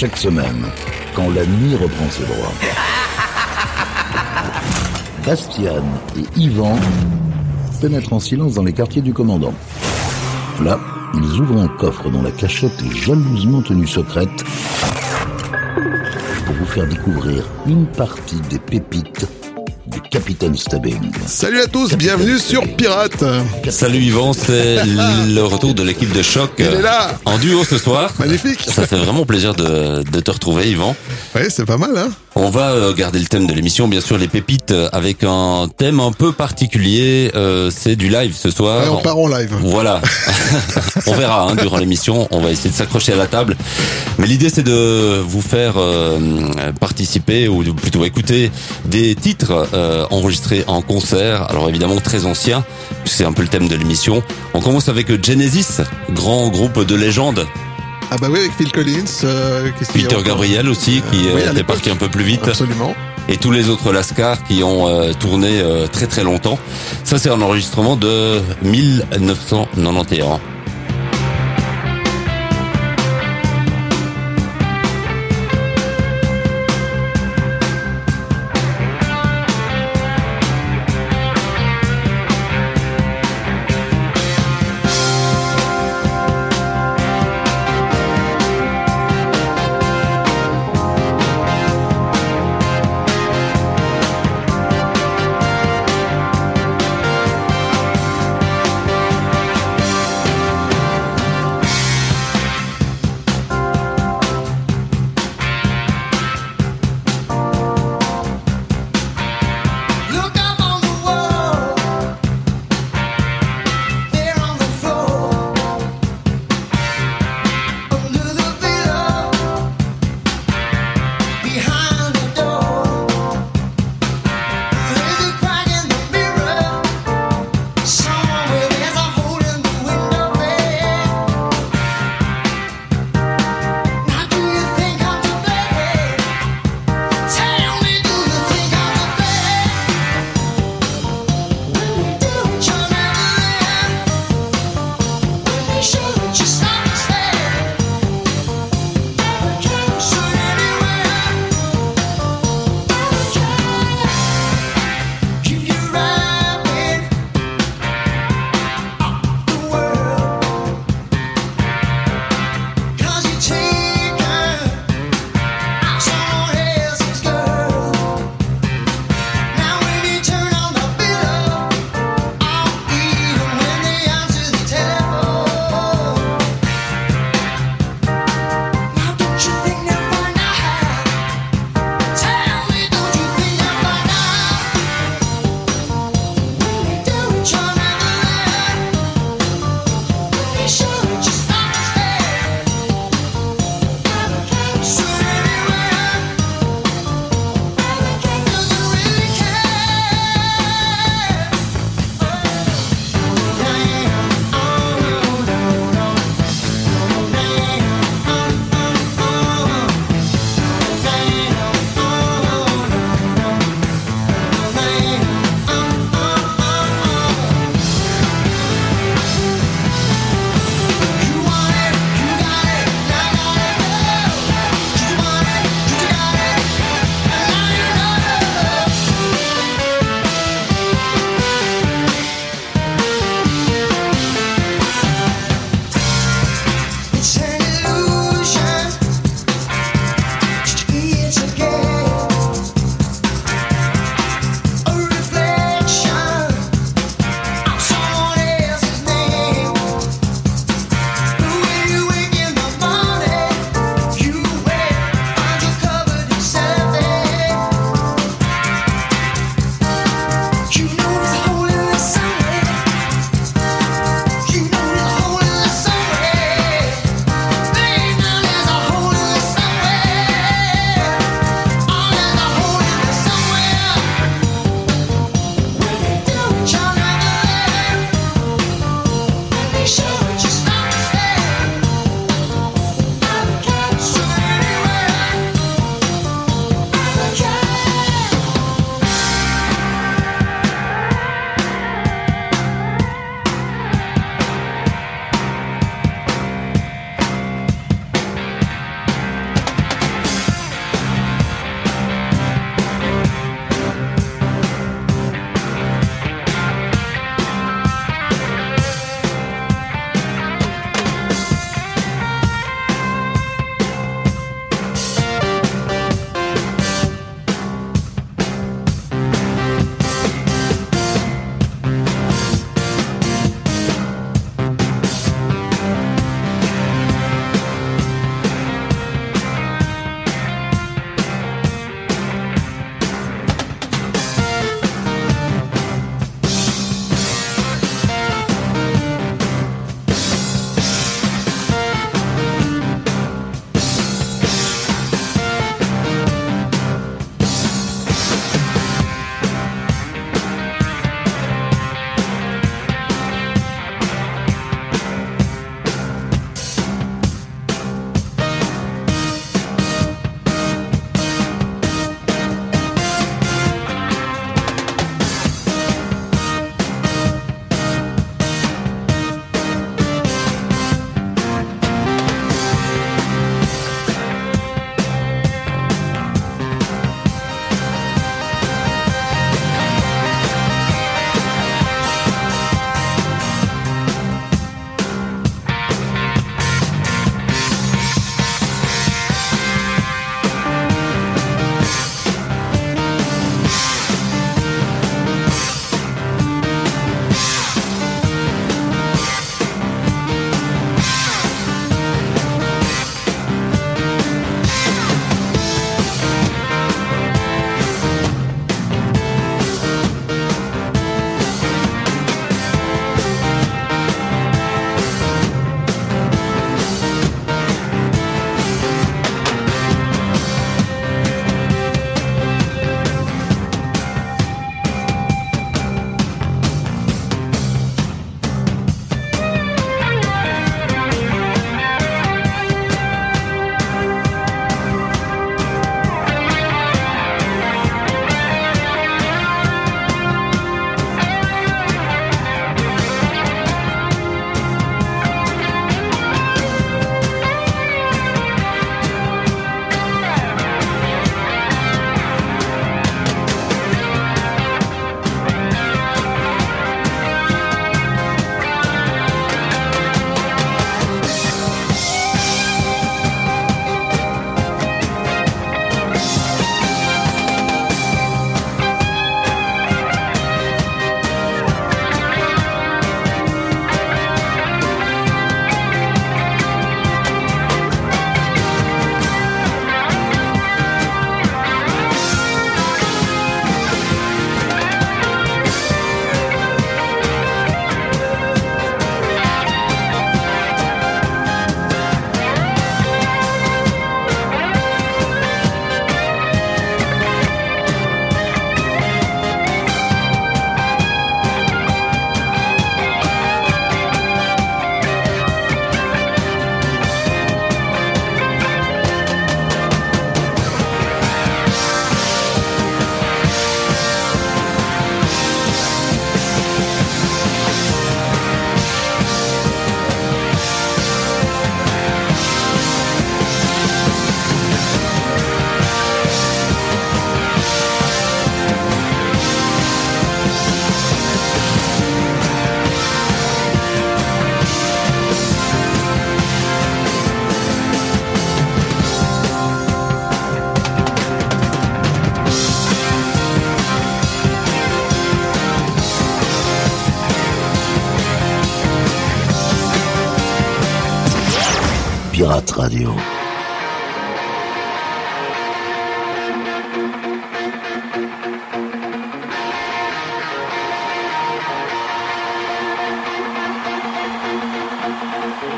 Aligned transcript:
chaque 0.00 0.16
semaine, 0.16 0.64
quand 1.14 1.28
la 1.28 1.44
nuit 1.44 1.76
reprend 1.76 2.08
ses 2.08 2.22
droits. 2.22 2.54
Bastian 5.26 5.84
et 6.16 6.40
Yvan 6.40 6.78
pénètrent 7.82 8.14
en 8.14 8.18
silence 8.18 8.54
dans 8.54 8.62
les 8.62 8.72
quartiers 8.72 9.02
du 9.02 9.12
commandant. 9.12 9.52
Là, 10.64 10.80
ils 11.12 11.40
ouvrent 11.42 11.60
un 11.60 11.68
coffre 11.68 12.08
dont 12.08 12.22
la 12.22 12.30
cachette 12.30 12.82
est 12.82 12.96
jalousement 12.96 13.60
tenue 13.60 13.86
secrète 13.86 14.42
pour 16.46 16.54
vous 16.54 16.64
faire 16.64 16.86
découvrir 16.86 17.44
une 17.66 17.86
partie 17.86 18.40
des 18.48 18.58
pépites 18.58 19.26
Capitaine 20.10 20.56
Stubbing. 20.56 21.12
Salut 21.26 21.60
à 21.60 21.66
tous, 21.66 21.94
bienvenue 21.94 22.38
sur 22.38 22.62
Pirate. 22.76 23.24
Salut 23.68 24.00
Yvan, 24.00 24.32
c'est 24.32 24.84
le 24.84 25.42
retour 25.42 25.72
de 25.72 25.84
l'équipe 25.84 26.12
de 26.12 26.22
choc. 26.22 26.50
Il 26.58 26.64
est 26.64 26.82
là. 26.82 27.12
En 27.24 27.38
duo 27.38 27.62
ce 27.62 27.78
soir. 27.78 28.12
Magnifique. 28.18 28.60
Ça 28.68 28.86
fait 28.86 28.96
vraiment 28.96 29.24
plaisir 29.24 29.54
de, 29.54 30.02
de 30.02 30.20
te 30.20 30.30
retrouver 30.32 30.68
Yvan. 30.68 30.96
Ouais, 31.36 31.48
c'est 31.48 31.64
pas 31.64 31.76
mal, 31.76 31.96
hein 31.96 32.10
On 32.42 32.48
va 32.48 32.70
euh, 32.70 32.94
garder 32.94 33.18
le 33.18 33.26
thème 33.26 33.46
de 33.46 33.52
l'émission, 33.52 33.86
bien 33.86 34.00
sûr, 34.00 34.16
les 34.16 34.26
pépites, 34.26 34.70
euh, 34.70 34.88
avec 34.92 35.24
un 35.24 35.68
thème 35.76 36.00
un 36.00 36.10
peu 36.10 36.32
particulier. 36.32 37.30
Euh, 37.34 37.70
c'est 37.70 37.96
du 37.96 38.08
live 38.08 38.34
ce 38.34 38.50
soir. 38.50 38.80
Ouais, 38.80 38.88
on 38.88 39.02
part 39.02 39.18
en 39.18 39.28
live. 39.28 39.54
Voilà. 39.60 40.00
on 41.06 41.12
verra 41.12 41.50
hein, 41.50 41.54
durant 41.54 41.76
l'émission. 41.76 42.28
On 42.30 42.40
va 42.40 42.50
essayer 42.50 42.70
de 42.70 42.74
s'accrocher 42.74 43.12
à 43.12 43.16
la 43.16 43.26
table. 43.26 43.58
Mais 44.16 44.26
l'idée, 44.26 44.48
c'est 44.48 44.62
de 44.62 45.20
vous 45.20 45.42
faire 45.42 45.74
euh, 45.76 46.18
participer 46.80 47.46
ou 47.46 47.62
plutôt 47.74 48.06
écouter 48.06 48.50
des 48.86 49.14
titres 49.14 49.68
euh, 49.74 50.06
enregistrés 50.10 50.64
en 50.66 50.80
concert. 50.80 51.50
Alors 51.50 51.68
évidemment 51.68 51.96
très 51.96 52.24
anciens. 52.24 52.64
C'est 53.04 53.26
un 53.26 53.32
peu 53.32 53.42
le 53.42 53.48
thème 53.48 53.68
de 53.68 53.76
l'émission. 53.76 54.22
On 54.54 54.62
commence 54.62 54.88
avec 54.88 55.22
Genesis, 55.22 55.82
grand 56.14 56.48
groupe 56.48 56.86
de 56.86 56.94
légende. 56.94 57.46
Ah 58.10 58.16
bah 58.20 58.26
oui, 58.30 58.40
avec 58.40 58.52
Phil 58.52 58.72
Collins. 58.72 59.04
Euh, 59.24 59.70
Peter 59.94 60.16
Gabriel 60.24 60.68
aussi, 60.68 61.02
qui 61.12 61.28
Euh, 61.28 61.34
oui, 61.34 61.42
euh, 61.42 61.50
est 61.50 61.54
l'époque. 61.54 61.66
parti 61.76 61.90
un 61.90 61.96
peu 61.96 62.08
plus 62.08 62.24
vite. 62.24 62.46
Absolument. 62.48 62.94
et 63.28 63.36
tous 63.36 63.52
les 63.52 63.68
autres 63.68 63.92
Lascar 63.92 64.42
qui 64.44 64.62
ont 64.64 64.88
euh, 64.88 65.12
tourné 65.12 65.60
euh, 65.60 65.86
très 65.86 66.06
très 66.06 66.24
longtemps. 66.24 66.58
Ça 67.04 67.18
c'est 67.18 67.28
un 67.30 67.40
enregistrement 67.40 67.94
de 67.96 68.40
1991. 68.62 70.40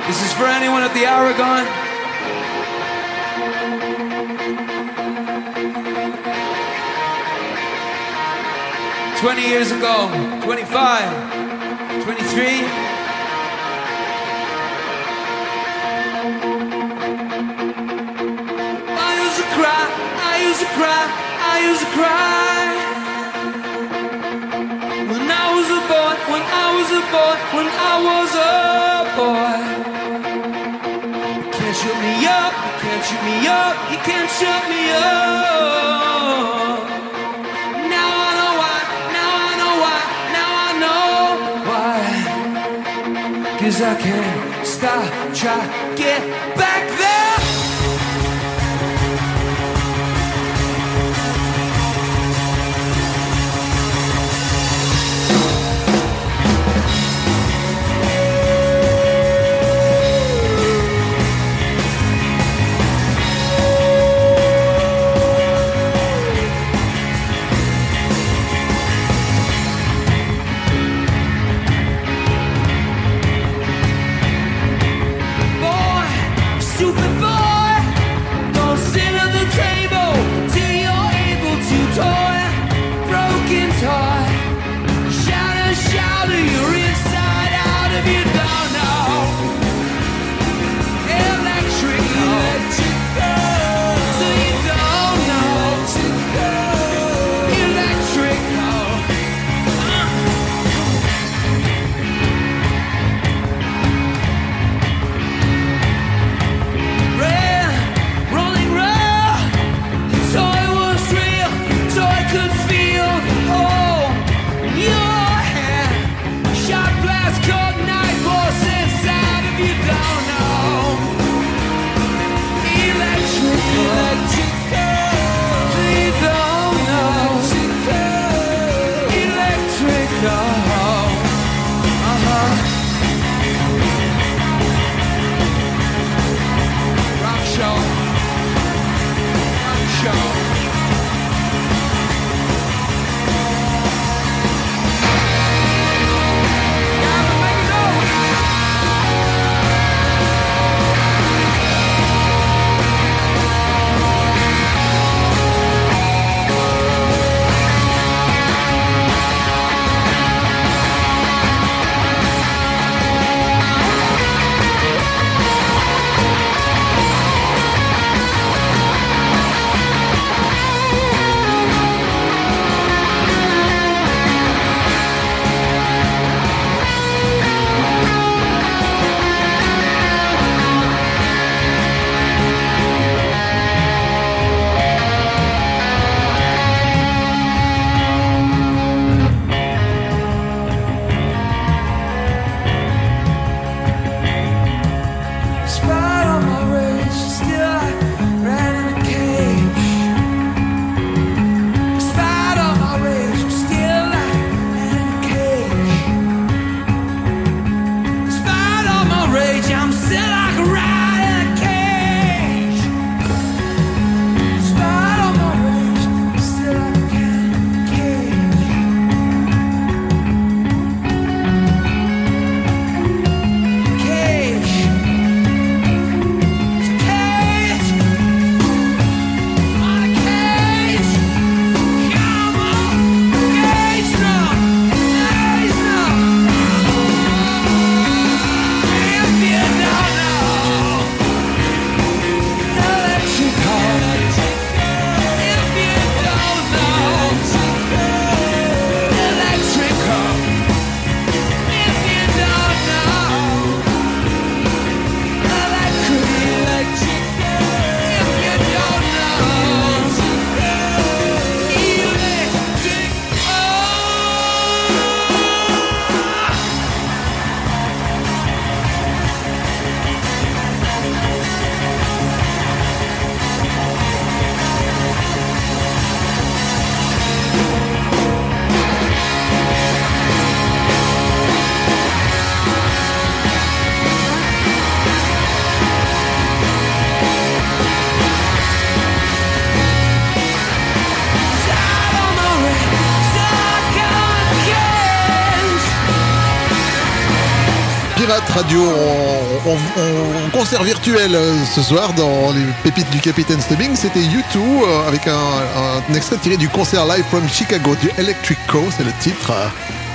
This 0.06 0.21
is 0.26 0.32
for 0.32 0.47
anyone 0.47 0.82
at 0.82 0.92
the 0.94 1.06
Aragon. 1.06 1.64
Twenty 9.21 9.47
years 9.47 9.71
ago, 9.71 10.11
25, 10.42 12.02
23. 12.02 12.44
I 18.99 19.11
used 19.23 19.38
to 19.38 19.47
cry, 19.54 19.85
I 20.18 20.35
used 20.42 20.61
to 20.61 20.66
cry, 20.75 21.02
I 21.38 21.56
used 21.71 21.80
to 21.80 21.90
cry. 21.94 22.62
When 25.12 25.30
I 25.30 25.47
was 25.54 25.68
a 25.71 25.80
boy, 25.87 26.14
when 26.32 26.42
I 26.42 26.66
was 26.76 26.90
a 26.90 27.02
boy, 27.14 27.35
when 27.54 27.68
I 27.71 27.94
was 28.09 28.35
a 28.35 28.52
boy. 29.16 29.72
Shut 31.83 31.99
me 32.01 32.15
up, 32.27 32.55
you 32.65 32.75
can't 32.81 33.05
shut 33.05 33.23
me 33.25 33.37
up, 33.49 33.75
you 33.91 33.99
can't 34.07 34.31
shut 34.31 34.62
me 34.71 34.83
up. 34.93 36.79
Now 37.91 38.09
I 38.23 38.31
know 38.39 38.53
why, 38.61 38.79
now 39.19 39.31
I 39.49 39.53
know 39.61 39.75
why, 39.83 39.99
now 40.39 40.51
I 40.67 40.71
know 40.83 41.19
why. 41.69 41.99
Cause 43.59 43.79
I 43.83 43.95
can't 43.97 44.65
stop, 44.65 45.11
try, 45.35 45.61
get 45.97 46.23
back 46.57 46.92
Radio 298.62 298.81
en, 298.83 299.71
en- 299.71 300.47
en 300.47 300.50
concert 300.52 300.83
virtuel 300.85 301.35
euh, 301.35 301.54
ce 301.75 301.83
soir 301.83 302.12
dans 302.12 302.52
les 302.52 302.62
pépites 302.85 303.11
du 303.11 303.19
Capitaine 303.19 303.61
Stubbing. 303.61 303.97
C'était 303.97 304.21
U2 304.21 304.57
euh, 304.57 305.09
avec 305.09 305.26
un, 305.26 305.33
un 305.35 306.14
extrait 306.14 306.37
tiré 306.37 306.57
du 306.57 306.69
concert 306.69 307.04
live 307.07 307.25
from 307.28 307.42
Chicago 307.49 307.97
du 308.00 308.09
Electric 308.19 308.59
Co, 308.69 308.85
c'est 308.97 309.02
le 309.04 309.11
titre. 309.21 309.52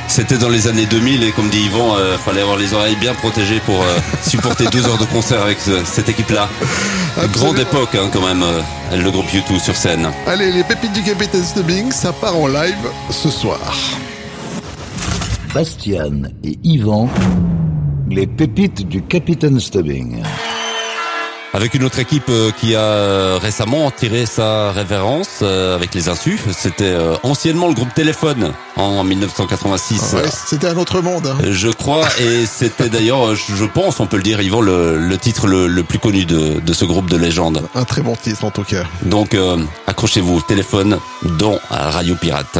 C'était 0.07 0.37
dans 0.37 0.47
les 0.47 0.67
années 0.69 0.85
2000 0.85 1.23
et 1.23 1.31
comme 1.31 1.49
dit 1.49 1.65
Yvan, 1.65 1.97
euh, 1.97 2.17
fallait 2.17 2.41
avoir 2.41 2.55
les 2.57 2.73
oreilles 2.73 2.95
bien 2.95 3.13
protégées 3.15 3.59
pour 3.65 3.81
euh, 3.81 3.97
supporter 4.25 4.65
deux 4.67 4.87
heures 4.87 4.97
de 4.97 5.05
concert 5.05 5.41
avec 5.41 5.59
ce- 5.59 5.83
cette 5.83 6.07
équipe-là. 6.07 6.47
Grande 7.33 7.59
époque 7.59 7.95
hein, 7.95 8.09
quand 8.13 8.25
même, 8.25 8.43
euh, 8.43 8.61
le 8.95 9.11
groupe 9.11 9.31
YouTube 9.33 9.59
sur 9.59 9.75
scène. 9.75 10.07
Allez, 10.25 10.51
les 10.53 10.63
pépites 10.63 10.93
du 10.93 11.03
Capitaine 11.03 11.43
Stubbing, 11.43 11.91
ça 11.91 12.13
part 12.13 12.37
en 12.37 12.47
live 12.47 12.77
ce 13.09 13.29
soir. 13.29 13.59
Bastian 15.53 16.29
et 16.43 16.57
Yvan, 16.63 17.09
les 18.09 18.27
pépites 18.27 18.87
du 18.87 19.01
Capitaine 19.03 19.59
Stubbing. 19.59 20.21
Avec 21.53 21.73
une 21.73 21.85
autre 21.85 21.99
équipe 21.99 22.29
euh, 22.29 22.51
qui 22.59 22.75
a 22.75 22.79
euh, 22.81 23.39
récemment 23.41 23.89
tiré 23.89 24.25
sa 24.25 24.71
révérence 24.73 25.39
euh, 25.41 25.75
avec 25.75 25.93
les 25.95 26.09
insus. 26.09 26.39
C'était 26.51 26.95
anciennement 27.23 27.67
le 27.67 27.73
groupe 27.73 27.93
Téléphone 27.95 28.51
en 28.75 29.03
1986. 29.03 30.13
Ouais, 30.13 30.23
c'était 30.29 30.67
un 30.67 30.77
autre 30.77 31.01
monde. 31.01 31.25
hein. 31.25 31.37
Je 31.49 31.69
crois, 31.69 32.05
et 32.19 32.45
c'était 32.45 32.89
d'ailleurs, 32.89 33.33
je 33.33 33.55
je 33.55 33.65
pense, 33.65 33.99
on 33.99 34.07
peut 34.07 34.17
le 34.17 34.23
dire, 34.23 34.41
Yvan, 34.41 34.61
le, 34.61 34.99
le 34.99 35.17
titre 35.17 35.47
le, 35.47 35.67
le 35.67 35.83
plus 35.83 35.99
connu 35.99 36.25
de, 36.25 36.59
de 36.59 36.73
ce 36.73 36.85
groupe 36.85 37.09
de 37.09 37.17
légende. 37.17 37.63
Un 37.75 37.85
très 37.85 38.01
bon 38.01 38.15
titre 38.15 38.43
en 38.43 38.51
tout 38.51 38.63
cas. 38.63 38.83
Donc, 39.03 39.33
euh, 39.33 39.57
accrochez-vous, 39.87 40.41
téléphone 40.41 40.99
dans 41.39 41.57
Radio 41.71 42.15
Pirate. 42.15 42.59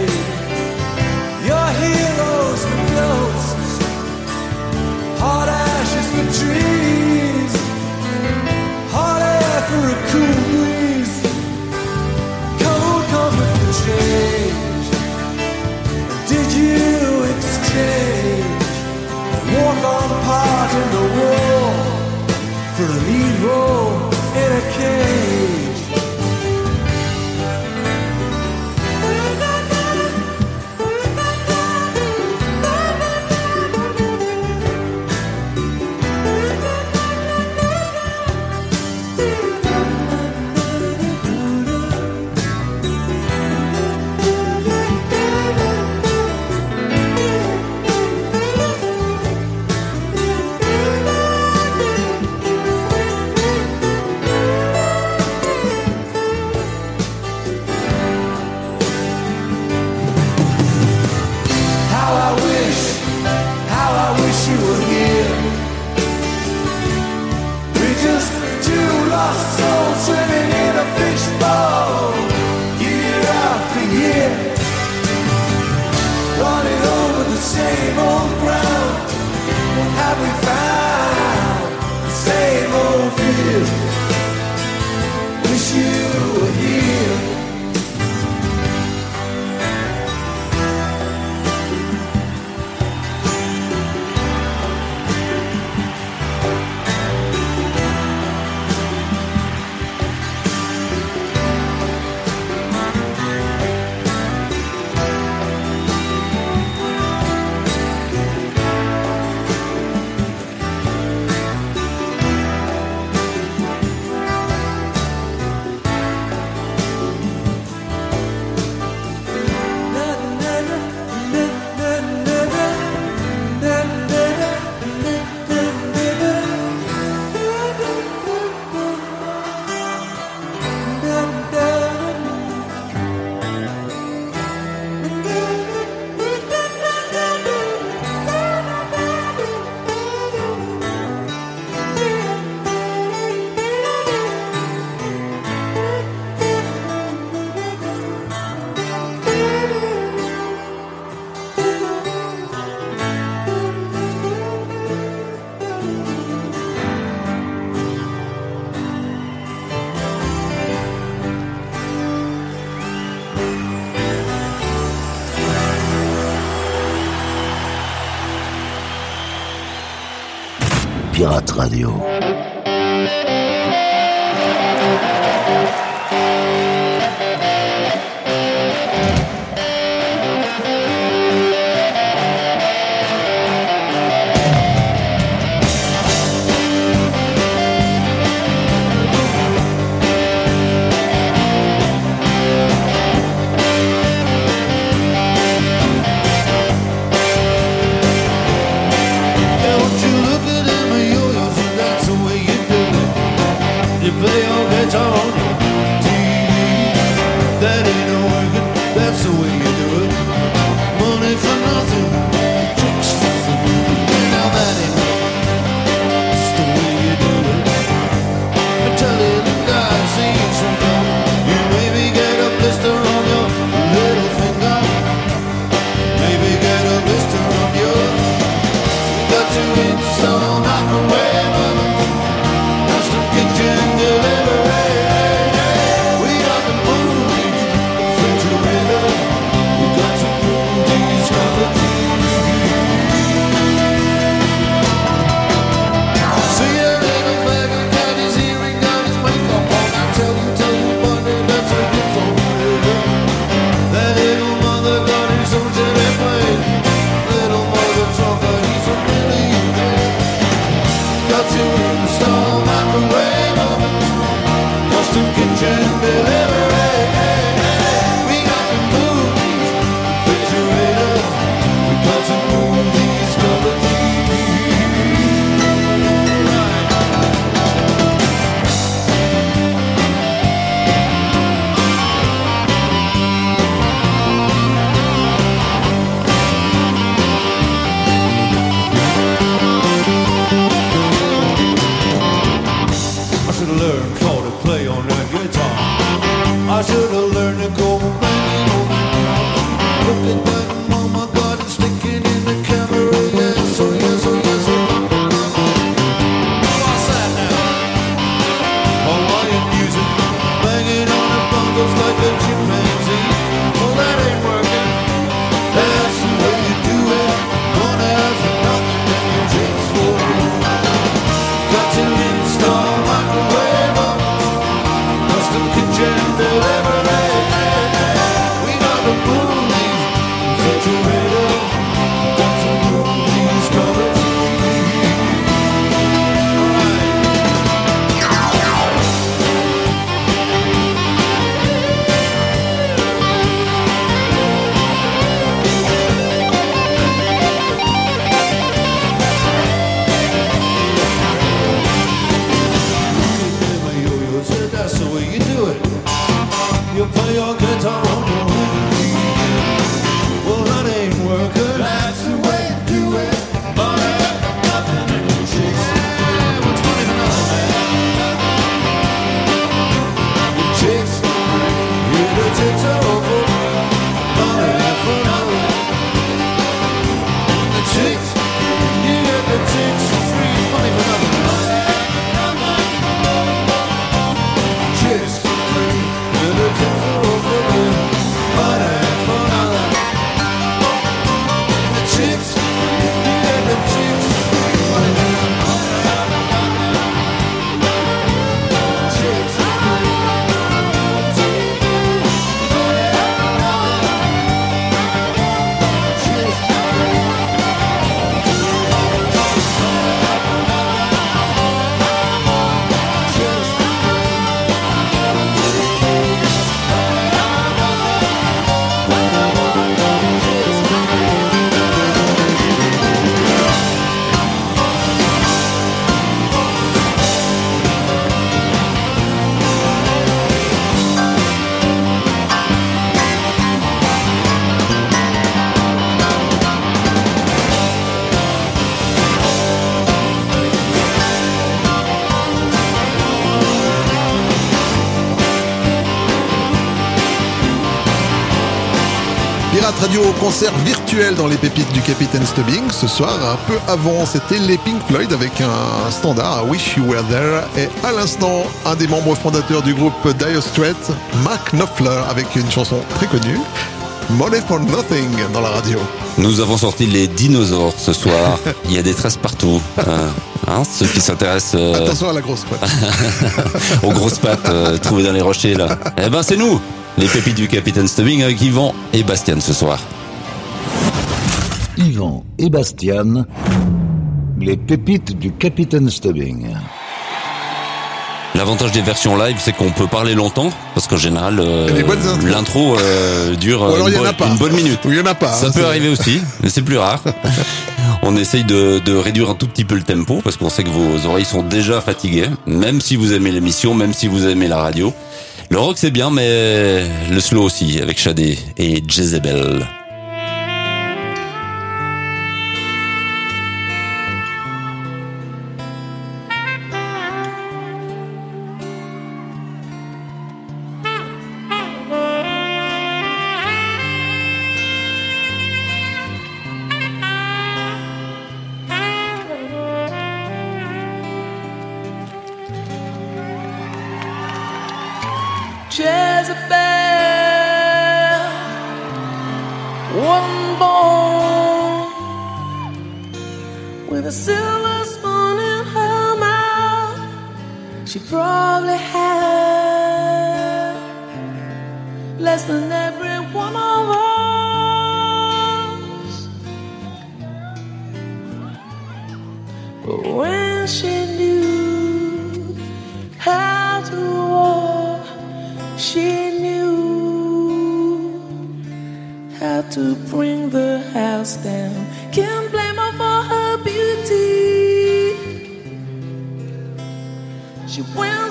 Pirate 171.25 171.53
Radio. 171.57 172.24
Pirate 449.85 450.01
Radio 450.01 450.23
concert 450.41 450.73
virtuel 450.87 451.35
dans 451.35 451.47
les 451.47 451.59
pépites 451.59 451.93
du 451.93 452.01
Capitaine 452.01 452.47
Stubbing. 452.47 452.91
Ce 452.91 453.07
soir, 453.07 453.35
un 453.53 453.59
peu 453.71 453.79
avant, 453.87 454.25
c'était 454.25 454.59
les 454.59 454.79
Pink 454.79 454.97
Floyd 455.09 455.31
avec 455.31 455.61
un 455.61 456.11
standard, 456.11 456.65
I 456.65 456.71
Wish 456.71 456.97
You 456.97 457.05
Were 457.05 457.23
There. 457.29 457.61
Et 457.77 457.91
à 458.03 458.13
l'instant, 458.13 458.63
un 458.87 458.95
des 458.95 459.07
membres 459.07 459.35
fondateurs 459.35 459.83
du 459.83 459.93
groupe 459.93 460.15
Dire 460.39 460.63
Straits, 460.63 461.13
Mark 461.43 461.75
Knopfler, 461.75 462.19
avec 462.31 462.57
une 462.57 462.71
chanson 462.71 462.97
très 463.17 463.27
connue, 463.27 463.59
Money 464.31 464.63
for 464.67 464.81
Nothing, 464.81 465.29
dans 465.53 465.61
la 465.61 465.69
radio. 465.69 465.99
Nous 466.39 466.61
avons 466.61 466.79
sorti 466.79 467.05
les 467.05 467.27
dinosaures 467.27 467.93
ce 467.99 468.15
soir. 468.15 468.59
Il 468.87 468.93
y 468.95 468.99
a 468.99 469.03
des 469.03 469.13
traces 469.13 469.37
partout. 469.37 469.83
Euh, 469.99 470.29
hein, 470.67 470.83
ceux 470.91 471.07
qui 471.09 471.21
s'intéressent 471.21 471.79
euh, 471.79 472.07
Attention 472.07 472.31
à 472.31 472.33
la 472.33 472.41
grosse 472.41 472.65
patte. 472.65 472.91
aux 474.03 474.13
grosses 474.13 474.39
pattes 474.39 474.67
euh, 474.71 474.97
trouvées 474.97 475.25
dans 475.25 475.33
les 475.33 475.43
rochers 475.43 475.75
là. 475.75 475.99
Eh 476.25 476.31
ben 476.31 476.43
c'est 476.43 476.57
nous, 476.57 476.81
les 477.17 477.29
pépites 477.29 477.55
du 477.55 477.69
capitaine 477.69 478.09
Stubbing 478.09 478.43
avec 478.43 478.61
Yvan 478.61 478.93
et 479.13 479.23
Bastian 479.23 479.61
ce 479.61 479.73
soir. 479.73 480.01
Yvan 481.97 482.45
et 482.59 482.69
Bastian, 482.69 483.45
les 484.61 484.77
pépites 484.77 485.39
du 485.39 485.53
capitaine 485.53 486.11
Stubbing. 486.11 486.67
L'avantage 488.57 488.93
des 488.93 489.01
versions 489.01 489.37
live, 489.37 489.57
c'est 489.59 489.73
qu'on 489.77 489.91
peut 489.91 490.07
parler 490.07 490.35
longtemps, 490.35 490.71
parce 490.95 491.07
qu'en 491.07 491.17
général, 491.17 491.59
euh, 491.61 491.89
l'intro 492.45 492.97
dure 493.61 493.85
une, 494.07 494.57
bonne 494.59 494.73
minute. 494.73 495.01
Ça 495.53 495.71
peut 495.71 495.85
arriver 495.85 496.09
aussi, 496.09 496.41
mais 496.63 496.69
c'est 496.69 496.83
plus 496.83 496.99
rare. 496.99 497.23
On 498.23 498.37
essaye 498.37 498.65
de, 498.65 499.17
réduire 499.17 499.51
un 499.51 499.55
tout 499.55 499.67
petit 499.67 499.85
peu 499.85 499.95
le 499.95 500.03
tempo, 500.03 500.41
parce 500.43 500.57
qu'on 500.57 500.71
sait 500.71 500.83
que 500.83 500.89
vos 500.89 501.27
oreilles 501.29 501.45
sont 501.45 501.63
déjà 501.63 502.01
fatiguées, 502.01 502.49
même 502.67 503.01
si 503.01 503.17
vous 503.17 503.33
aimez 503.33 503.53
l'émission, 503.53 503.95
même 503.95 504.13
si 504.13 504.29
vous 504.29 504.47
aimez 504.47 504.67
la 504.67 504.79
radio. 504.79 505.13
Le 505.71 505.79
rock 505.79 505.97
c'est 505.99 506.11
bien, 506.11 506.31
mais 506.31 507.05
le 507.31 507.41
slow 507.41 507.63
aussi, 507.63 508.01
avec 508.01 508.19
Shadé 508.19 508.59
et 508.79 509.03
Jezebel. 509.07 509.87
But 560.07 560.27
when 560.27 560.87
she 560.87 561.27
knew 561.39 562.77
how 563.39 564.03
to 564.11 564.21
walk, 564.51 565.27
she 565.99 566.51
knew 566.61 568.39
how 569.59 569.81
to 569.81 570.15
bring 570.31 570.69
the 570.69 571.01
house 571.15 571.57
down. 571.57 572.07
Can't 572.33 572.71
blame 572.71 572.97
her 572.97 573.13
for 573.13 573.43
her 573.51 573.79
beauty. 573.83 575.37
She 577.89 578.03
went. 578.15 578.44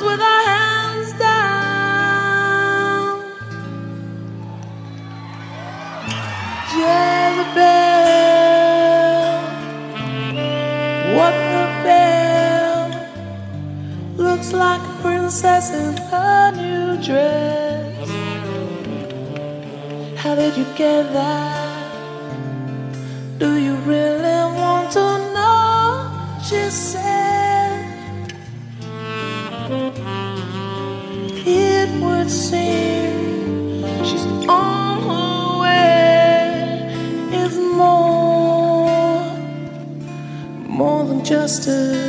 possessing 15.34 15.98
a 16.12 16.52
new 16.52 16.96
dress. 17.02 18.08
How 20.16 20.36
did 20.36 20.56
you 20.56 20.66
get 20.76 21.12
that? 21.12 21.92
Do 23.40 23.58
you 23.58 23.74
really 23.78 24.40
want 24.60 24.92
to 24.92 25.08
know? 25.34 26.38
She 26.48 26.70
said, 26.70 27.82
It 31.48 31.90
would 32.04 32.30
seem 32.30 33.82
she's 34.06 34.28
on 34.48 35.02
her 35.08 35.62
way. 35.64 36.94
It's 37.42 37.58
more, 37.82 39.36
more 40.70 41.04
than 41.06 41.26
just 41.26 41.68
a 41.68 42.03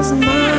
was 0.00 0.12
mine. 0.14 0.49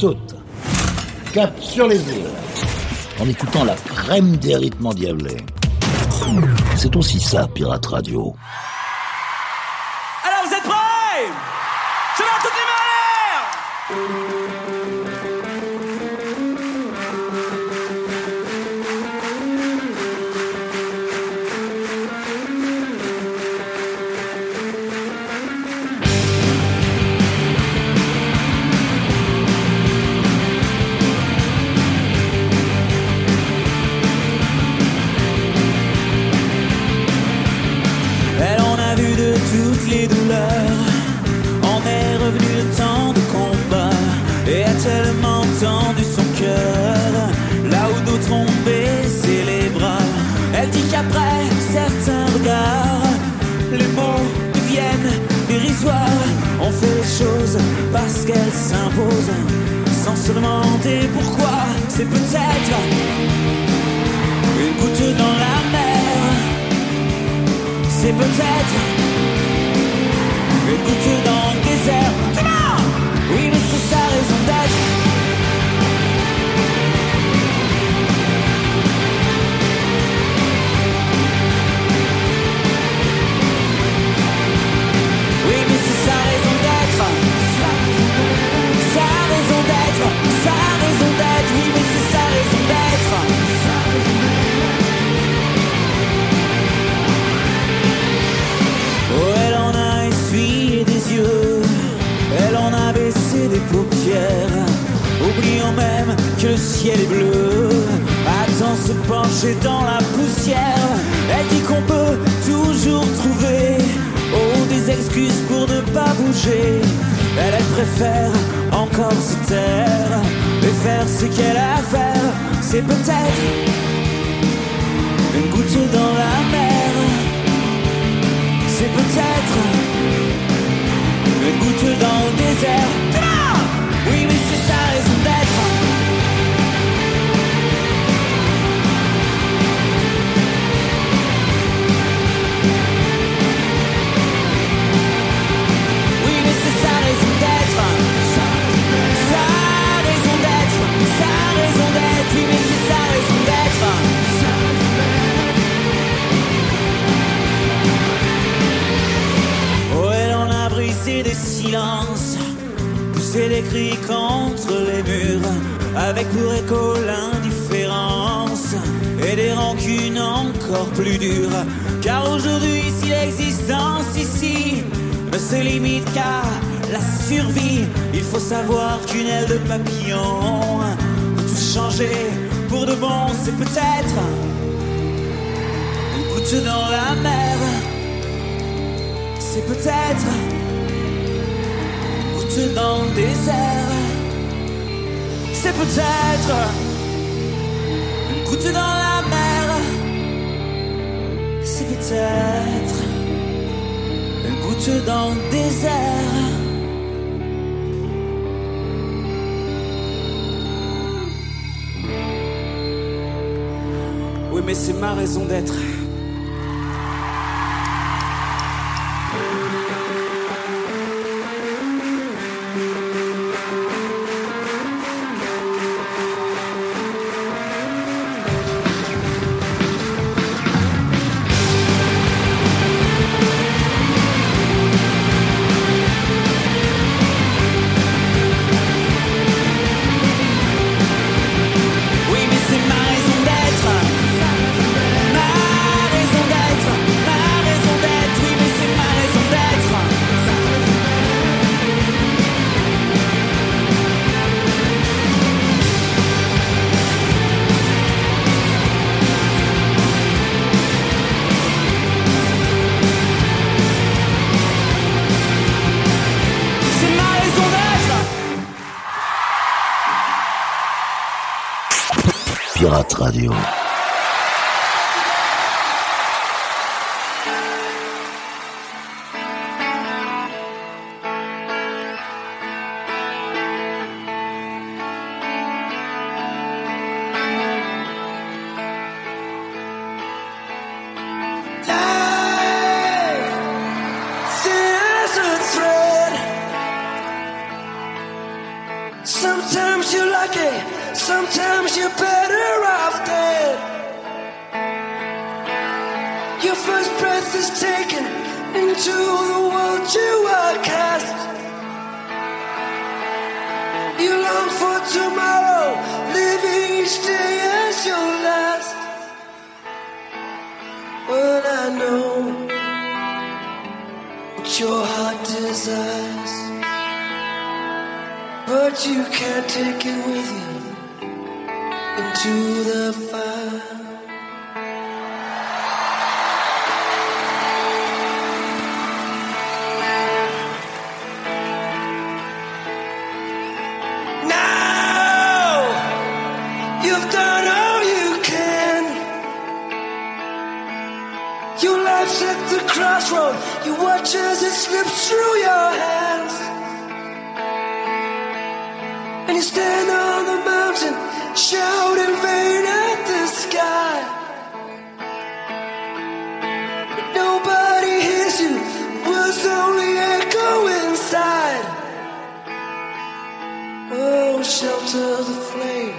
Toutes. 0.00 0.34
Cap 1.34 1.52
sur 1.60 1.86
les 1.86 2.00
îles. 2.00 2.30
En 3.20 3.28
écoutant 3.28 3.64
la 3.64 3.74
crème 3.74 4.36
des 4.38 4.56
rythmes 4.56 4.86
endiablés. 4.86 5.44
C'est 6.76 6.96
aussi 6.96 7.20
ça, 7.20 7.46
Pirate 7.54 7.84
Radio. 7.84 8.34
Alors 10.24 10.46
vous 10.46 10.54
êtes 10.54 10.62
prêts? 10.62 11.26
Je 12.16 12.22
vais 12.22 12.28
toutes 12.42 12.56
les 12.60 14.34
mains 14.34 14.39
une 125.36 125.50
goutte 125.50 125.92
dans 125.92 126.12
la 126.22 126.34
mer. 126.54 126.92
C'est 128.68 128.92
peut-être 128.98 129.58
une 131.46 131.58
goutte 131.58 131.98
dans 132.00 132.20
le 132.26 132.32
désert. 132.36 133.09
Poussé 163.12 163.48
des 163.48 163.62
cris 163.62 163.96
contre 164.06 164.74
les 164.88 165.02
murs, 165.02 165.48
avec 165.96 166.28
pour 166.30 166.52
écho 166.54 166.94
l'indifférence 167.06 168.74
et 169.22 169.36
des 169.36 169.52
rancunes 169.52 170.18
encore 170.18 170.88
plus 170.96 171.18
dures. 171.18 171.64
Car 172.02 172.28
aujourd'hui, 172.30 172.82
si 173.00 173.10
l'existence 173.10 174.16
ici 174.16 174.82
ne 175.32 175.38
se 175.38 175.62
limite 175.62 176.12
qu'à 176.12 176.42
la 176.90 177.00
survie, 177.28 177.84
il 178.14 178.22
faut 178.22 178.40
savoir 178.40 178.98
qu'une 179.06 179.28
aile 179.28 179.46
de 179.46 179.58
papillon 179.68 180.80
peut 181.36 181.42
tout 181.42 181.74
changer 181.74 182.16
pour 182.68 182.84
de 182.86 182.94
bon. 182.94 183.28
C'est 183.44 183.56
peut-être 183.56 184.18
une 186.16 186.34
goutte 186.34 186.64
dans 186.64 186.88
la 186.90 187.14
mer. 187.22 187.56
C'est 189.38 189.66
peut-être 189.66 190.59
dans 192.58 193.02
le 193.04 193.14
désert. 193.14 193.90
C'est 195.52 195.72
peut-être 195.72 196.56
une 198.30 198.44
goutte 198.44 198.72
dans 198.72 198.94
la 199.04 199.22
mer. 199.30 199.76
C'est 201.62 201.86
peut-être 201.86 202.96
une 204.48 204.60
goutte 204.66 205.04
dans 205.06 205.30
le 205.30 205.50
désert. 205.50 205.92
Oui, 214.52 214.62
mais 214.66 214.74
c'est 214.74 214.94
ma 214.94 215.14
raison 215.14 215.44
d'être. 215.44 215.74
Radio. 273.20 273.79
Crossroad. 352.94 353.54
You 353.86 353.94
watch 353.94 354.34
as 354.34 354.62
it 354.62 354.72
slips 354.72 355.28
through 355.28 355.54
your 355.68 355.88
hands. 356.04 356.54
And 359.46 359.54
you 359.56 359.62
stand 359.62 360.08
on 360.10 360.40
the 360.50 360.58
mountain, 360.72 361.14
shout 361.56 362.16
in 362.24 362.32
vain 362.46 362.82
at 363.02 363.18
the 363.30 363.42
sky. 363.62 364.16
But 367.14 367.26
nobody 367.42 368.14
hears 368.28 368.56
you, 368.64 368.74
words 369.28 369.62
only 369.80 370.12
echo 370.34 370.70
inside. 371.00 371.86
Oh, 374.12 374.62
shelter 374.62 375.32
the 375.48 375.58
flame, 375.70 376.18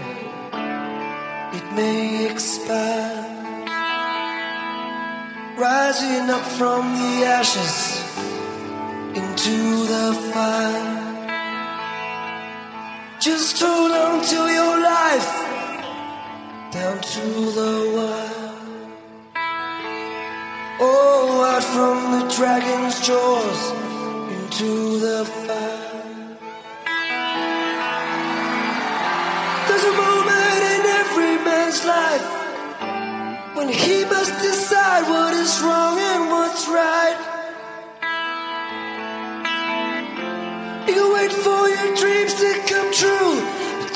it 1.57 1.65
may 1.75 2.31
expire. 2.31 3.10
Rising 5.61 6.27
up 6.31 6.41
from 6.57 6.81
the 6.95 7.23
ashes 7.23 8.01
into 9.13 9.85
the 9.85 10.07
fire. 10.33 10.89
Just 13.19 13.59
hold 13.61 13.91
on 13.91 14.25
to 14.25 14.39
your 14.57 14.81
life 14.81 15.31
down 16.71 16.99
to 16.99 17.25
the 17.59 17.73
wire. 17.95 18.53
Oh, 20.79 21.45
out 21.53 21.63
from 21.75 21.97
the 22.15 22.23
dragon's 22.35 22.99
jaws 23.05 23.61
into 24.33 24.97
the 24.97 25.25
fire. 25.45 26.37
There's 29.67 29.83
a 29.83 29.95
moment 30.05 30.61
in 30.73 30.81
every 31.01 31.35
man's 31.45 31.85
life 31.85 32.40
when 33.61 33.69
he 33.69 34.03
must 34.05 34.33
decide 34.41 35.03
what 35.07 35.33
is 35.35 35.61
wrong 35.61 35.95
and 35.99 36.21
what's 36.33 36.67
right. 36.67 37.19
You 40.87 41.13
wait 41.13 41.31
for 41.45 41.61
your 41.73 41.89
dreams 42.01 42.33
to 42.41 42.49
come 42.71 42.89
true. 43.01 43.33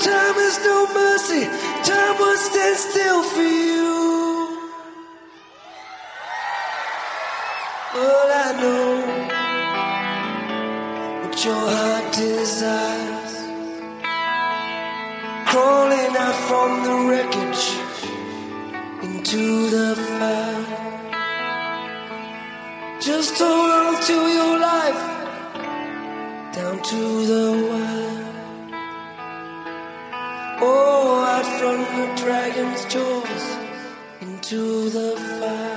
Time 0.06 0.36
has 0.44 0.58
no 0.70 0.78
mercy. 1.02 1.44
Time 1.90 2.16
will 2.20 2.38
stand 2.38 2.78
still 2.78 3.24
for 3.34 3.50
you. 3.70 3.90
All 8.04 8.28
I 8.46 8.50
know 8.62 8.90
what 11.22 11.36
your 11.46 11.64
heart 11.76 12.06
desires. 12.14 13.34
Crawling 15.50 16.14
out 16.26 16.38
from 16.50 16.70
the 16.86 16.96
wreckage 17.10 17.85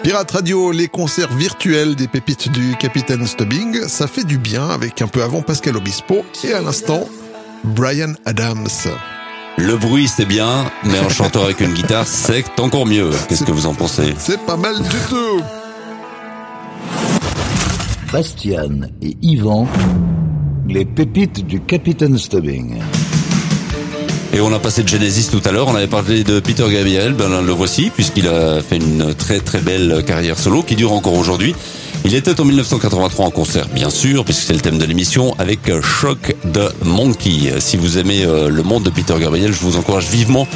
Pirate 0.02 0.30
Radio, 0.30 0.70
les 0.70 0.88
concerts 0.88 1.34
virtuels 1.34 1.94
des 1.94 2.06
pépites 2.06 2.50
du 2.50 2.76
Capitaine 2.76 3.26
Stubbing, 3.26 3.88
ça 3.88 4.06
fait 4.06 4.24
du 4.24 4.36
bien 4.36 4.68
avec 4.68 5.00
un 5.00 5.08
peu 5.08 5.22
avant 5.22 5.40
Pascal 5.40 5.76
Obispo 5.76 6.22
et 6.44 6.52
à 6.52 6.60
l'instant 6.60 7.08
Brian 7.64 8.12
Adams. 8.26 8.68
Le 9.60 9.76
bruit 9.76 10.06
c'est 10.06 10.24
bien, 10.24 10.70
mais 10.84 10.98
un 10.98 11.08
chanteur 11.08 11.42
avec 11.42 11.60
une 11.60 11.72
guitare 11.72 12.06
c'est 12.06 12.44
encore 12.60 12.86
mieux. 12.86 13.10
Qu'est-ce 13.28 13.42
que 13.42 13.50
vous 13.50 13.66
en 13.66 13.74
pensez? 13.74 14.14
C'est 14.16 14.40
pas 14.46 14.56
mal 14.56 14.76
du 14.80 14.96
tout. 15.08 15.42
Bastian 18.12 18.88
et 19.02 19.16
Yvan, 19.20 19.66
les 20.68 20.84
pépites 20.84 21.44
du 21.44 21.60
Capitaine 21.60 22.16
Stubbing. 22.16 22.78
Et 24.32 24.40
on 24.40 24.52
a 24.52 24.60
passé 24.60 24.84
de 24.84 24.88
Genesis 24.88 25.28
tout 25.28 25.42
à 25.44 25.50
l'heure, 25.50 25.66
on 25.66 25.74
avait 25.74 25.88
parlé 25.88 26.22
de 26.22 26.38
Peter 26.38 26.66
Gabriel, 26.70 27.14
ben 27.14 27.42
le 27.42 27.52
voici, 27.52 27.90
puisqu'il 27.92 28.28
a 28.28 28.62
fait 28.62 28.76
une 28.76 29.12
très 29.12 29.40
très 29.40 29.60
belle 29.60 30.04
carrière 30.06 30.38
solo 30.38 30.62
qui 30.62 30.76
dure 30.76 30.92
encore 30.92 31.14
aujourd'hui. 31.14 31.56
Il 32.04 32.14
était 32.14 32.40
en 32.40 32.44
1983 32.44 33.26
en 33.26 33.30
concert, 33.30 33.68
bien 33.68 33.90
sûr, 33.90 34.24
puisque 34.24 34.42
c'est 34.42 34.54
le 34.54 34.60
thème 34.60 34.78
de 34.78 34.84
l'émission, 34.84 35.34
avec 35.38 35.60
Shock 35.82 36.34
the 36.52 36.84
Monkey. 36.84 37.52
Si 37.58 37.76
vous 37.76 37.98
aimez 37.98 38.24
euh, 38.24 38.48
le 38.48 38.62
monde 38.62 38.84
de 38.84 38.90
Peter 38.90 39.14
Gabriel, 39.20 39.52
je 39.52 39.60
vous 39.60 39.76
encourage 39.76 40.08
vivement 40.08 40.46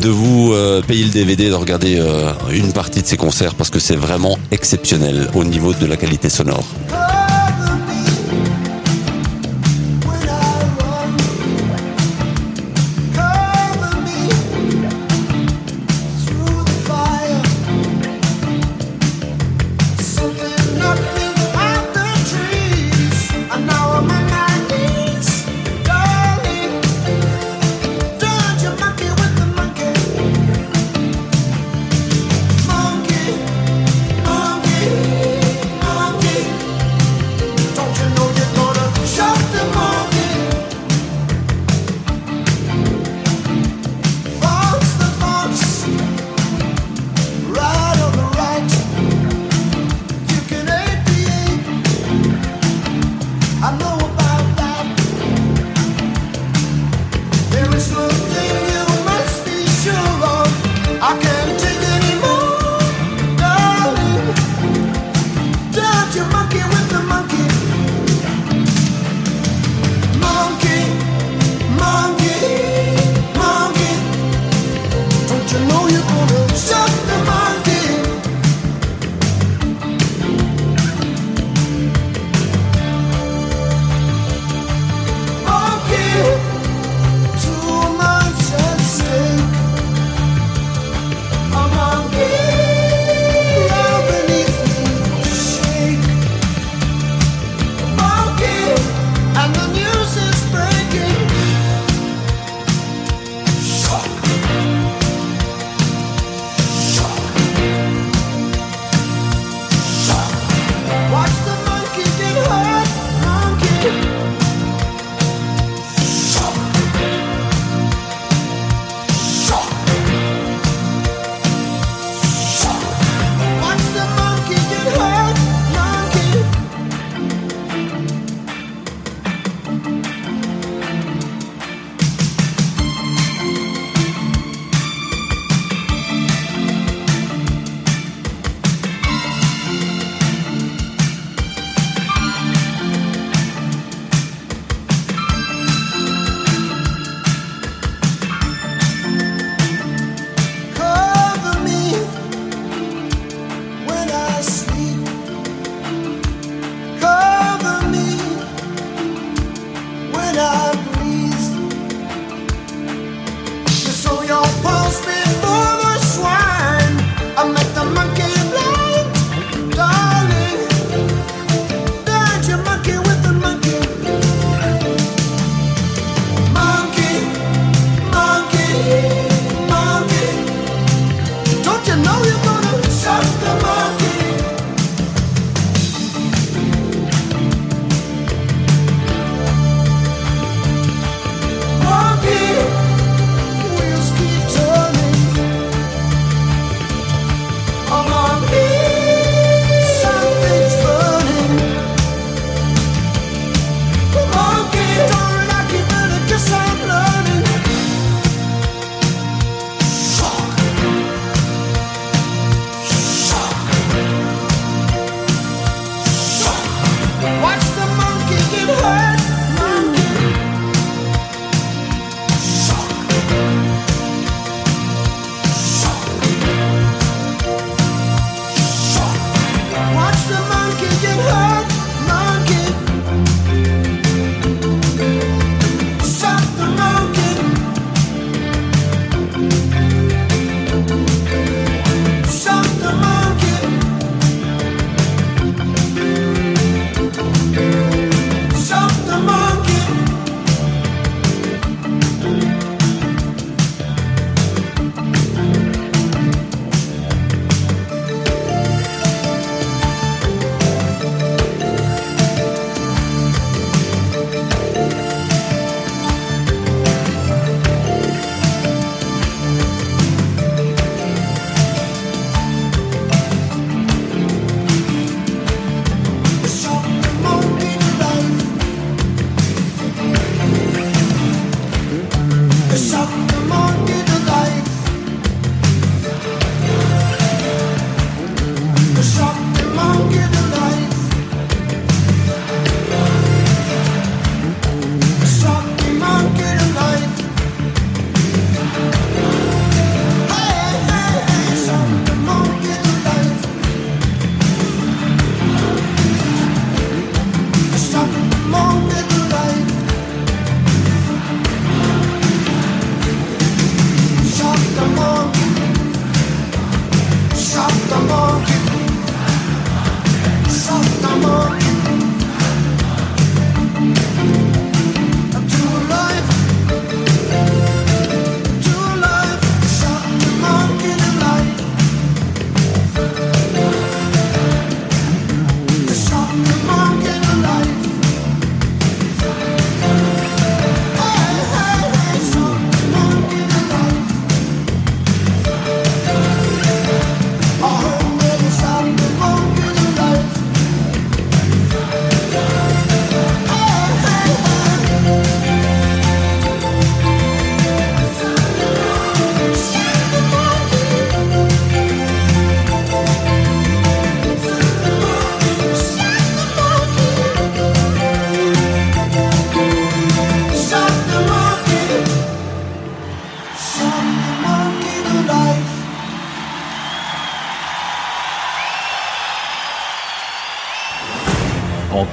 de 0.00 0.08
vous 0.08 0.52
euh, 0.52 0.82
payer 0.82 1.04
le 1.04 1.10
DVD, 1.10 1.48
de 1.48 1.54
regarder 1.54 1.98
euh, 1.98 2.32
une 2.52 2.72
partie 2.72 3.02
de 3.02 3.06
ses 3.06 3.16
concerts, 3.16 3.54
parce 3.54 3.70
que 3.70 3.78
c'est 3.78 3.96
vraiment 3.96 4.38
exceptionnel 4.50 5.28
au 5.34 5.44
niveau 5.44 5.72
de 5.74 5.86
la 5.86 5.96
qualité 5.96 6.28
sonore. 6.28 6.66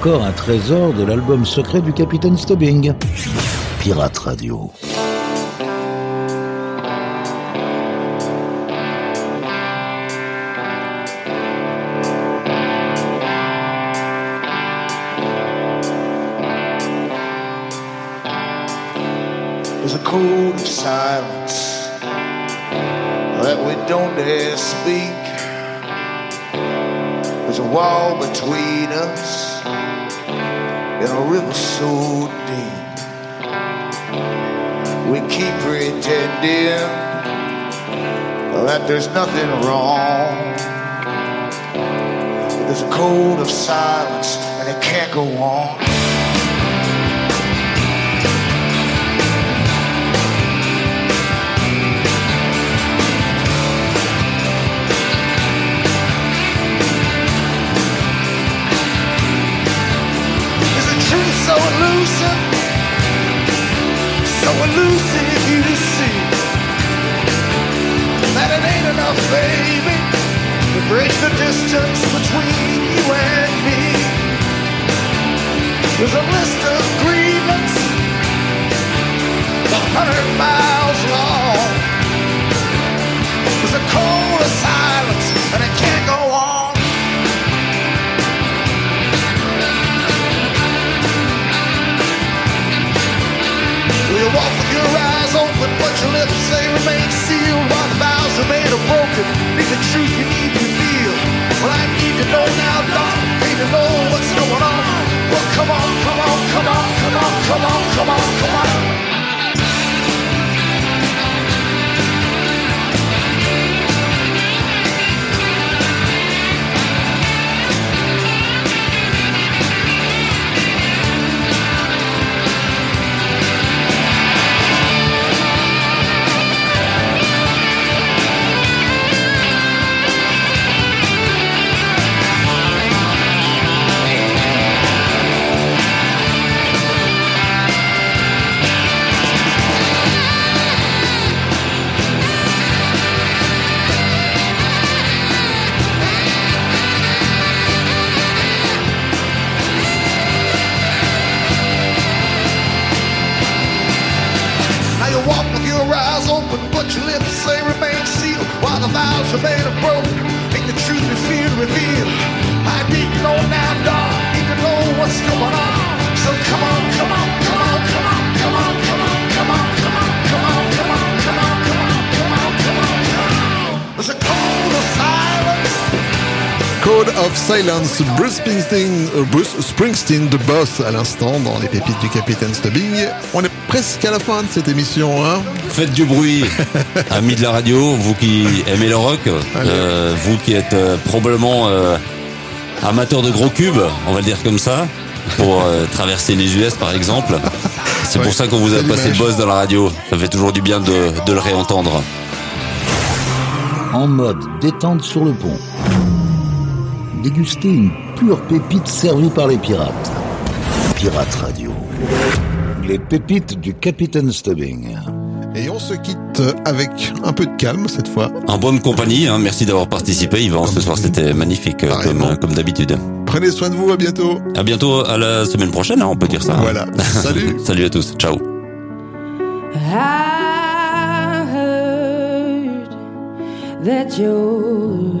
Encore 0.00 0.24
un 0.24 0.32
trésor 0.32 0.94
de 0.94 1.04
l'album 1.04 1.44
secret 1.44 1.82
du 1.82 1.92
Capitaine 1.92 2.38
Stubbing. 2.38 2.94
Pirate 3.80 4.16
Radio. 4.16 4.72
There's 19.80 19.94
a 19.94 19.98
code 20.02 20.58
silence 20.60 21.90
that 23.42 23.58
we 23.66 23.74
don't 23.86 24.16
dare 24.16 24.56
speak. 24.56 25.12
There's 27.44 27.58
a 27.58 27.64
wall 27.64 28.18
between 28.18 28.88
us 28.92 29.39
and 31.00 31.10
a 31.10 31.30
river 31.30 31.54
so 31.54 32.28
deep. 32.46 32.80
We 35.10 35.20
keep 35.28 35.54
pretending 35.60 36.76
that 38.66 38.86
there's 38.86 39.08
nothing 39.08 39.48
wrong. 39.66 40.54
But 41.72 42.66
there's 42.66 42.82
a 42.82 42.90
code 42.90 43.40
of 43.40 43.50
silence 43.50 44.36
and 44.36 44.68
it 44.68 44.82
can't 44.82 45.10
go 45.12 45.24
on. 45.38 45.99
So 64.60 64.66
elusive 64.66 65.32
you 65.48 65.62
see 65.72 66.20
that 68.36 68.52
it 68.52 68.60
ain't 68.60 68.88
enough, 68.92 69.16
baby, 69.32 69.96
to 70.76 70.80
bridge 70.92 71.16
the 71.24 71.32
distance 71.40 72.04
between 72.12 72.76
you 72.92 73.00
and 73.08 73.52
me. 73.64 73.96
There's 75.96 76.12
a 76.12 76.24
list 76.36 76.60
of 76.76 76.80
grievance 77.00 77.72
a 79.72 79.80
hundred 79.96 80.28
miles 80.36 80.79
your 95.32 95.42
open, 95.42 95.70
but 95.78 95.94
your 96.02 96.12
lips 96.12 96.34
say 96.50 96.66
remain 96.66 97.10
sealed 97.10 97.66
while 97.70 97.88
the 97.88 97.98
vows 97.98 98.34
are 98.40 98.48
made 98.48 98.66
are 98.66 98.84
broken. 98.90 99.26
Need 99.56 99.68
the 99.70 99.80
truth 99.90 100.10
you 100.18 100.26
need 100.26 100.52
to 100.54 100.66
feel. 100.78 101.14
Well, 101.62 101.70
I 101.70 101.86
need 101.98 102.16
to 102.18 102.26
know 102.30 102.46
now, 102.46 102.78
dog. 102.94 103.16
Need 103.42 103.58
to 103.62 103.68
know 103.70 103.90
what's 104.10 104.32
going 104.34 104.62
on. 104.62 104.82
Well, 105.30 105.46
come 105.54 105.70
on, 105.70 105.88
come 106.02 106.20
on, 106.20 106.38
come 106.54 106.68
on, 106.68 106.86
come 107.02 107.16
on, 107.16 107.32
come 107.46 107.64
on, 107.64 107.82
come 107.94 108.10
on, 108.10 108.24
come 108.40 108.54
on. 108.56 109.09
Of 177.24 177.36
Silence, 177.36 178.00
Bruce 178.16 178.36
Springsteen, 178.36 179.08
euh, 179.16 179.22
Bruce 179.30 179.50
Springsteen 179.60 180.28
de 180.28 180.36
Boss 180.38 180.80
à 180.86 180.90
l'instant 180.90 181.38
dans 181.40 181.58
les 181.58 181.68
pépites 181.68 181.98
du 182.00 182.08
Capitaine 182.08 182.54
Stubbing. 182.54 183.06
On 183.34 183.42
est 183.44 183.50
presque 183.68 184.04
à 184.04 184.10
la 184.10 184.18
fin 184.18 184.42
de 184.42 184.48
cette 184.50 184.68
émission, 184.68 185.24
hein. 185.24 185.42
Faites 185.68 185.92
du 185.92 186.04
bruit, 186.04 186.44
amis 187.10 187.34
de 187.36 187.42
la 187.42 187.50
radio, 187.50 187.94
vous 187.94 188.14
qui 188.14 188.46
aimez 188.66 188.88
le 188.88 188.96
rock, 188.96 189.20
euh, 189.56 190.14
vous 190.24 190.36
qui 190.38 190.54
êtes 190.54 190.72
euh, 190.72 190.96
probablement 191.06 191.68
euh, 191.68 191.96
amateurs 192.82 193.22
de 193.22 193.30
gros 193.30 193.48
cubes, 193.50 193.80
on 194.08 194.12
va 194.12 194.18
le 194.20 194.24
dire 194.24 194.42
comme 194.42 194.58
ça, 194.58 194.86
pour 195.36 195.62
euh, 195.62 195.84
traverser 195.92 196.34
les 196.36 196.56
US 196.56 196.74
par 196.74 196.92
exemple. 196.94 197.34
C'est 198.08 198.18
Ouais, 198.18 198.24
pour 198.24 198.34
ça 198.34 198.46
qu'on 198.48 198.58
vous 198.58 198.74
a 198.74 198.82
passé 198.82 199.08
le 199.10 199.14
boss 199.18 199.36
dans 199.36 199.46
la 199.46 199.54
radio. 199.54 199.92
Ça 200.10 200.18
fait 200.18 200.28
toujours 200.28 200.52
du 200.52 200.62
bien 200.62 200.80
de, 200.80 201.12
de 201.26 201.32
le 201.32 201.38
réentendre. 201.40 202.02
En 203.92 204.06
mode 204.06 204.38
détente 204.60 205.02
sur 205.02 205.24
le 205.24 205.32
pont. 205.32 205.58
Dégustez 207.22 207.68
une 207.68 207.90
pure 208.16 208.40
pépite 208.42 208.86
servie 208.86 209.28
par 209.28 209.46
les 209.48 209.58
pirates. 209.58 210.10
Pirate 210.96 211.34
Radio. 211.34 211.72
Les 212.86 212.98
pépites 212.98 213.60
du 213.60 213.74
Capitaine 213.74 214.32
Stubbing. 214.32 214.96
Et 215.54 215.68
on 215.68 215.78
se 215.78 215.94
quitte 215.94 216.42
avec 216.64 217.12
un 217.24 217.32
peu 217.32 217.44
de 217.44 217.56
calme 217.56 217.88
cette 217.88 218.08
fois. 218.08 218.30
En 218.46 218.56
bonne 218.58 218.80
compagnie, 218.80 219.26
hein, 219.26 219.38
merci 219.38 219.66
d'avoir 219.66 219.88
participé 219.88 220.42
Yvan, 220.44 220.66
ce 220.66 220.80
soir 220.80 220.96
c'était 220.96 221.34
magnifique 221.34 221.84
comme, 222.04 222.36
comme 222.40 222.52
d'habitude. 222.52 222.96
Prenez 223.26 223.50
soin 223.50 223.68
de 223.68 223.74
vous, 223.74 223.90
à 223.90 223.96
bientôt. 223.96 224.38
À 224.56 224.62
bientôt, 224.62 225.04
à 225.04 225.18
la 225.18 225.44
semaine 225.44 225.70
prochaine, 225.70 226.00
hein, 226.02 226.08
on 226.10 226.16
peut 226.16 226.28
dire 226.28 226.42
ça. 226.42 226.54
hein. 226.54 226.60
Voilà. 226.62 226.86
Salut. 226.98 227.56
Salut 227.64 227.84
à 227.84 227.90
tous, 227.90 228.14
ciao. 228.16 228.38
I 229.74 231.44
heard 231.52 232.90
that 233.84 234.18
you're 234.18 235.20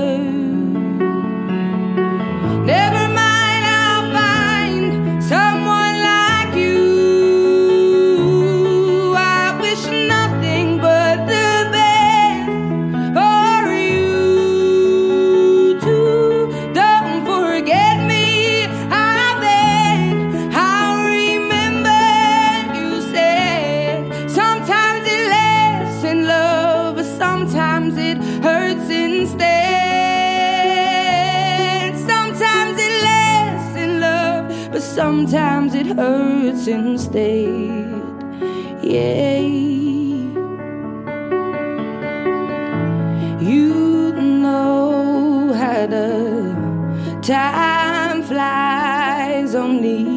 Sometimes 35.21 35.75
it 35.75 35.85
hurts 35.85 36.65
instead. 36.67 37.45
Yeah. 38.81 39.39
You 43.39 44.13
know 44.13 45.53
how 45.53 45.85
the 45.85 47.19
time 47.21 48.23
flies 48.23 49.53
only. 49.53 50.07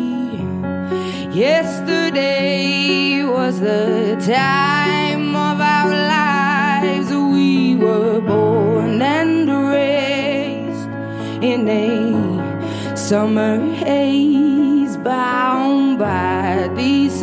Yesterday 1.34 3.24
was 3.24 3.60
the 3.60 4.16
time 4.24 5.36
of 5.36 5.60
our 5.60 5.90
lives. 5.90 7.10
We 7.12 7.76
were 7.76 8.20
born 8.22 9.02
and 9.02 9.50
raised 9.68 10.88
in 11.42 11.68
a 11.68 12.96
summer 12.96 13.60
haze, 13.74 14.33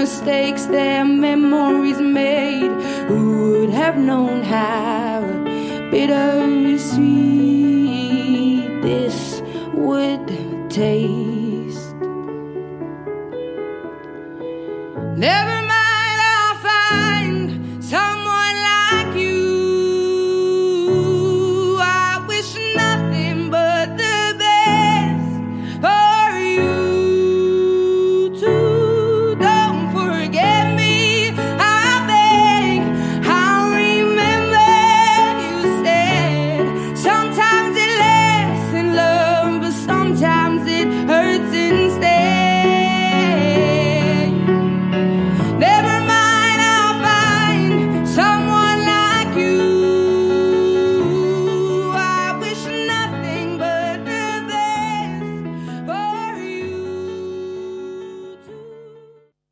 Mistakes, 0.00 0.66
their 0.66 1.04
memories 1.04 2.00
made. 2.00 2.70
Who 3.08 3.20
would 3.50 3.70
have 3.70 3.96
known 3.98 4.42
how 4.42 5.20
bittersweet 5.90 6.47